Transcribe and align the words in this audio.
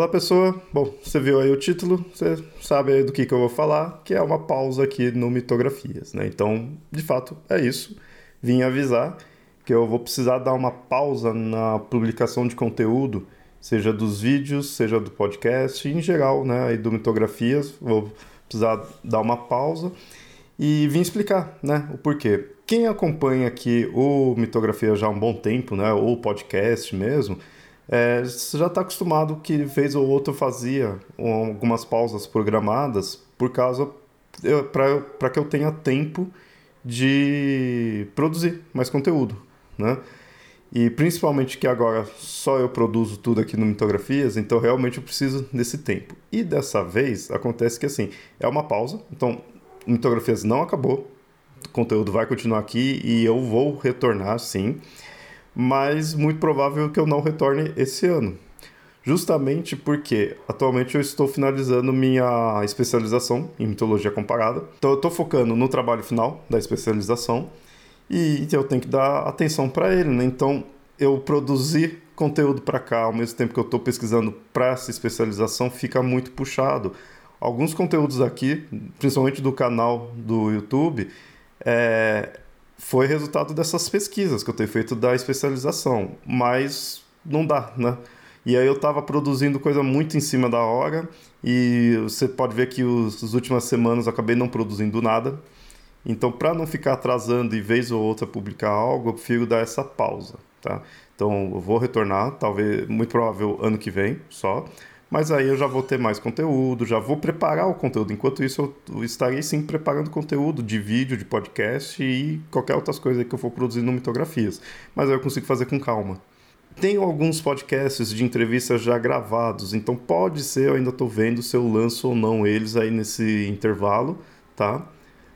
Olá 0.00 0.08
pessoa, 0.08 0.58
bom, 0.72 0.94
você 1.02 1.20
viu 1.20 1.38
aí 1.42 1.50
o 1.50 1.58
título, 1.58 2.02
você 2.10 2.42
sabe 2.58 3.02
do 3.02 3.12
que, 3.12 3.26
que 3.26 3.34
eu 3.34 3.38
vou 3.38 3.50
falar, 3.50 4.00
que 4.02 4.14
é 4.14 4.22
uma 4.22 4.38
pausa 4.38 4.82
aqui 4.82 5.10
no 5.10 5.30
Mitografias, 5.30 6.14
né? 6.14 6.26
Então, 6.26 6.70
de 6.90 7.02
fato, 7.02 7.36
é 7.50 7.60
isso. 7.60 7.94
Vim 8.42 8.62
avisar 8.62 9.18
que 9.62 9.74
eu 9.74 9.86
vou 9.86 9.98
precisar 9.98 10.38
dar 10.38 10.54
uma 10.54 10.70
pausa 10.70 11.34
na 11.34 11.78
publicação 11.78 12.48
de 12.48 12.56
conteúdo, 12.56 13.26
seja 13.60 13.92
dos 13.92 14.22
vídeos, 14.22 14.70
seja 14.70 14.98
do 14.98 15.10
podcast, 15.10 15.86
em 15.86 16.00
geral, 16.00 16.46
né? 16.46 16.68
Aí 16.68 16.78
do 16.78 16.90
Mitografias, 16.90 17.74
vou 17.78 18.10
precisar 18.48 18.82
dar 19.04 19.20
uma 19.20 19.36
pausa 19.36 19.92
e 20.58 20.88
vim 20.88 21.02
explicar, 21.02 21.58
né, 21.62 21.86
o 21.92 21.98
porquê. 21.98 22.46
Quem 22.66 22.86
acompanha 22.86 23.46
aqui 23.46 23.90
o 23.92 24.34
Mitografia 24.34 24.96
já 24.96 25.08
há 25.08 25.10
um 25.10 25.18
bom 25.18 25.34
tempo, 25.34 25.76
né, 25.76 25.92
ou 25.92 26.14
o 26.14 26.16
podcast 26.16 26.96
mesmo, 26.96 27.36
é, 27.92 28.22
já 28.24 28.68
está 28.68 28.82
acostumado 28.82 29.40
que 29.42 29.64
vez 29.64 29.96
ou 29.96 30.06
outra 30.06 30.32
fazia 30.32 30.96
algumas 31.18 31.84
pausas 31.84 32.24
programadas 32.24 33.20
por 33.36 33.50
causa 33.50 33.90
para 35.18 35.28
que 35.28 35.38
eu 35.38 35.44
tenha 35.44 35.72
tempo 35.72 36.30
de 36.84 38.06
produzir 38.14 38.62
mais 38.72 38.88
conteúdo, 38.88 39.36
né? 39.76 39.98
E 40.72 40.88
principalmente 40.88 41.58
que 41.58 41.66
agora 41.66 42.06
só 42.16 42.58
eu 42.60 42.68
produzo 42.68 43.16
tudo 43.16 43.40
aqui 43.40 43.56
no 43.56 43.66
Mitografias, 43.66 44.36
então 44.36 44.60
realmente 44.60 44.98
eu 44.98 45.02
preciso 45.02 45.44
desse 45.52 45.78
tempo. 45.78 46.14
E 46.30 46.44
dessa 46.44 46.84
vez 46.84 47.28
acontece 47.28 47.78
que 47.80 47.86
assim, 47.86 48.10
é 48.38 48.46
uma 48.46 48.62
pausa, 48.62 49.00
então 49.10 49.42
Mitografias 49.84 50.44
não 50.44 50.62
acabou, 50.62 51.10
o 51.66 51.68
conteúdo 51.70 52.12
vai 52.12 52.24
continuar 52.24 52.60
aqui 52.60 53.00
e 53.04 53.24
eu 53.24 53.40
vou 53.40 53.76
retornar 53.78 54.38
sim, 54.38 54.80
mas 55.54 56.14
muito 56.14 56.38
provável 56.38 56.90
que 56.90 57.00
eu 57.00 57.06
não 57.06 57.20
retorne 57.20 57.72
esse 57.76 58.06
ano. 58.06 58.36
Justamente 59.02 59.74
porque 59.76 60.36
atualmente 60.46 60.94
eu 60.94 61.00
estou 61.00 61.26
finalizando 61.26 61.92
minha 61.92 62.60
especialização 62.64 63.50
em 63.58 63.66
mitologia 63.66 64.10
comparada. 64.10 64.62
Então 64.78 64.90
eu 64.90 64.96
estou 64.96 65.10
focando 65.10 65.56
no 65.56 65.68
trabalho 65.68 66.02
final 66.02 66.44
da 66.50 66.58
especialização 66.58 67.48
e 68.08 68.46
eu 68.52 68.64
tenho 68.64 68.80
que 68.80 68.88
dar 68.88 69.20
atenção 69.22 69.68
para 69.68 69.94
ele, 69.94 70.10
né? 70.10 70.24
Então 70.24 70.64
eu 70.98 71.18
produzir 71.18 72.02
conteúdo 72.14 72.60
para 72.60 72.78
cá 72.78 73.04
ao 73.04 73.12
mesmo 73.12 73.36
tempo 73.38 73.54
que 73.54 73.60
eu 73.60 73.64
estou 73.64 73.80
pesquisando 73.80 74.32
para 74.52 74.72
essa 74.72 74.90
especialização 74.90 75.70
fica 75.70 76.02
muito 76.02 76.30
puxado 76.32 76.92
alguns 77.40 77.72
conteúdos 77.72 78.20
aqui, 78.20 78.66
principalmente 78.98 79.40
do 79.40 79.50
canal 79.50 80.12
do 80.14 80.50
YouTube, 80.50 81.08
é, 81.64 82.38
foi 82.80 83.06
resultado 83.06 83.52
dessas 83.52 83.88
pesquisas 83.90 84.42
que 84.42 84.48
eu 84.48 84.54
tenho 84.54 84.68
feito 84.68 84.96
da 84.96 85.14
especialização, 85.14 86.12
mas 86.26 87.02
não 87.24 87.44
dá, 87.46 87.72
né? 87.76 87.98
E 88.44 88.56
aí 88.56 88.66
eu 88.66 88.72
estava 88.72 89.02
produzindo 89.02 89.60
coisa 89.60 89.82
muito 89.82 90.16
em 90.16 90.20
cima 90.20 90.48
da 90.48 90.60
hora 90.60 91.06
e 91.44 91.98
você 92.02 92.26
pode 92.26 92.54
ver 92.54 92.70
que 92.70 92.82
os, 92.82 93.22
as 93.22 93.34
últimas 93.34 93.64
semanas 93.64 94.06
eu 94.06 94.12
acabei 94.12 94.34
não 94.34 94.48
produzindo 94.48 95.02
nada. 95.02 95.38
Então, 96.06 96.32
para 96.32 96.54
não 96.54 96.66
ficar 96.66 96.94
atrasando 96.94 97.54
e 97.54 97.60
vez 97.60 97.90
ou 97.90 98.02
outra 98.02 98.26
publicar 98.26 98.70
algo, 98.70 99.10
eu 99.10 99.12
prefiro 99.12 99.46
dar 99.46 99.58
essa 99.58 99.84
pausa, 99.84 100.36
tá? 100.62 100.80
Então, 101.14 101.50
eu 101.52 101.60
vou 101.60 101.76
retornar, 101.76 102.32
talvez, 102.38 102.88
muito 102.88 103.10
provável, 103.10 103.58
ano 103.62 103.76
que 103.76 103.90
vem 103.90 104.18
só. 104.30 104.64
Mas 105.10 105.32
aí 105.32 105.48
eu 105.48 105.56
já 105.56 105.66
vou 105.66 105.82
ter 105.82 105.98
mais 105.98 106.20
conteúdo, 106.20 106.86
já 106.86 107.00
vou 107.00 107.16
preparar 107.16 107.68
o 107.68 107.74
conteúdo. 107.74 108.12
Enquanto 108.12 108.44
isso, 108.44 108.72
eu 108.94 109.04
estarei 109.04 109.42
sim 109.42 109.60
preparando 109.60 110.08
conteúdo 110.08 110.62
de 110.62 110.78
vídeo, 110.78 111.16
de 111.16 111.24
podcast 111.24 112.00
e 112.00 112.40
qualquer 112.50 112.76
outras 112.76 112.98
coisas 112.98 113.26
que 113.26 113.34
eu 113.34 113.38
for 113.38 113.50
produzindo 113.50 113.86
no 113.86 113.92
Mitografias. 113.92 114.60
Mas 114.94 115.08
aí 115.08 115.16
eu 115.16 115.20
consigo 115.20 115.46
fazer 115.46 115.66
com 115.66 115.80
calma. 115.80 116.20
Tenho 116.80 117.02
alguns 117.02 117.40
podcasts 117.40 118.10
de 118.10 118.22
entrevistas 118.22 118.80
já 118.80 118.96
gravados, 118.96 119.74
então 119.74 119.96
pode 119.96 120.42
ser, 120.44 120.68
eu 120.68 120.74
ainda 120.74 120.90
estou 120.90 121.08
vendo 121.08 121.42
se 121.42 121.56
eu 121.56 121.66
lanço 121.68 122.08
ou 122.08 122.14
não 122.14 122.46
eles 122.46 122.76
aí 122.76 122.90
nesse 122.90 123.46
intervalo, 123.48 124.18
tá? 124.54 124.86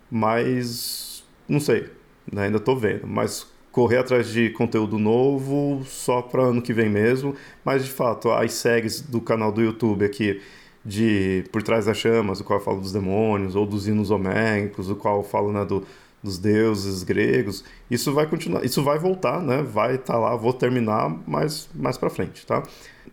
Mas 0.09 1.25
não 1.49 1.59
sei, 1.59 1.91
né? 2.33 2.45
ainda 2.45 2.59
estou 2.59 2.79
vendo. 2.79 3.07
Mas 3.07 3.47
correr 3.75 3.99
atrás 3.99 4.29
de 4.29 4.51
conteúdo 4.51 5.01
novo 5.01 5.83
só 5.85 6.23
para 6.23 6.45
ano 6.45 6.63
que 6.63 6.73
vem 6.73 6.89
mesmo. 6.89 7.35
Mas 7.65 7.85
de 7.85 7.91
fato, 7.91 8.31
as 8.31 8.53
séries 8.53 9.01
do 9.01 9.21
canal 9.21 9.51
do 9.51 9.61
YouTube 9.61 10.05
aqui 10.05 10.41
de 10.85 11.45
Por 11.51 11.61
Trás 11.61 11.87
das 11.87 11.97
Chamas, 11.97 12.41
o 12.41 12.45
qual 12.45 12.61
eu 12.61 12.65
falo 12.65 12.81
dos 12.81 12.93
demônios, 12.93 13.57
ou 13.57 13.67
dos 13.67 13.89
hinos 13.89 14.13
homéricos, 14.13 14.89
o 14.89 14.95
qual 14.95 15.17
eu 15.17 15.23
falo 15.25 15.53
né, 15.53 15.65
do, 15.65 15.85
dos 16.23 16.39
deuses 16.39 17.03
gregos, 17.03 17.65
isso 17.91 18.13
vai 18.13 18.29
continuar, 18.29 18.65
isso 18.65 18.81
vai 18.81 18.97
voltar, 18.97 19.43
né? 19.43 19.61
Vai 19.61 19.97
estar 19.97 20.13
tá 20.13 20.19
lá, 20.21 20.37
vou 20.37 20.53
terminar 20.53 21.09
mais, 21.27 21.69
mais 21.75 21.99
para 21.99 22.09
frente, 22.09 22.47
tá? 22.47 22.63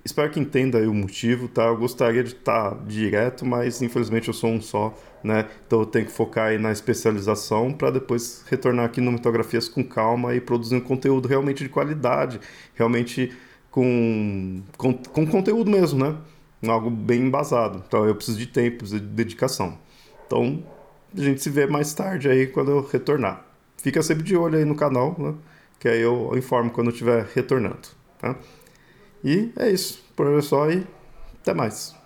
Espero 0.04 0.32
que 0.32 0.40
entenda 0.40 0.80
o 0.90 0.94
motivo, 0.94 1.48
tá? 1.48 1.66
Eu 1.66 1.78
gostaria 1.78 2.24
de 2.24 2.32
estar 2.32 2.72
tá 2.72 2.78
direto, 2.88 3.46
mas 3.46 3.82
infelizmente 3.84 4.28
eu 4.28 4.34
sou 4.34 4.50
um 4.50 4.60
só, 4.60 4.98
né? 5.24 5.48
Então 5.68 5.82
eu 5.82 5.86
tenho 5.86 6.08
que 6.08 6.12
focar 6.12 6.48
aí 6.48 6.58
na 6.58 6.72
especialização 6.72 7.72
para 7.72 7.92
depois 7.92 8.44
retornar 8.50 8.86
aqui 8.86 9.00
no 9.00 9.12
Mitografias 9.12 9.70
com 9.70 9.84
calma 9.84 10.34
e 10.34 10.42
produzir 10.42 10.76
um 10.76 10.82
conteúdo 10.82 11.28
realmente 11.28 11.64
de 11.64 11.70
qualidade, 11.70 12.40
realmente 12.74 13.32
com, 13.70 14.64
com, 14.76 14.94
com 14.94 15.28
conteúdo 15.28 15.70
mesmo, 15.70 16.04
né? 16.04 16.18
Algo 16.68 16.90
bem 16.90 17.22
embasado. 17.22 17.84
Então 17.88 18.06
eu 18.06 18.16
preciso 18.16 18.40
de 18.40 18.48
tempo, 18.48 18.86
de 18.86 19.00
dedicação. 19.00 19.78
Então 20.26 20.64
a 21.16 21.22
gente 21.22 21.44
se 21.44 21.50
vê 21.52 21.68
mais 21.68 21.94
tarde 21.94 22.28
aí 22.28 22.48
quando 22.48 22.72
eu 22.72 22.82
retornar. 22.82 23.46
Fica 23.78 24.02
sempre 24.02 24.24
de 24.24 24.36
olho 24.36 24.58
aí 24.58 24.66
no 24.66 24.76
canal, 24.76 25.16
né? 25.20 25.36
Que 25.80 25.88
aí 25.88 26.02
eu 26.02 26.32
informo 26.36 26.72
quando 26.72 26.88
eu 26.88 26.94
estiver 26.94 27.28
retornando, 27.36 27.88
tá? 28.20 28.36
E 29.24 29.52
é 29.56 29.70
isso. 29.70 30.04
Por 30.16 30.28
hoje 30.28 30.46
é 30.46 30.50
só 30.50 30.70
e 30.70 30.86
até 31.42 31.54
mais. 31.54 32.01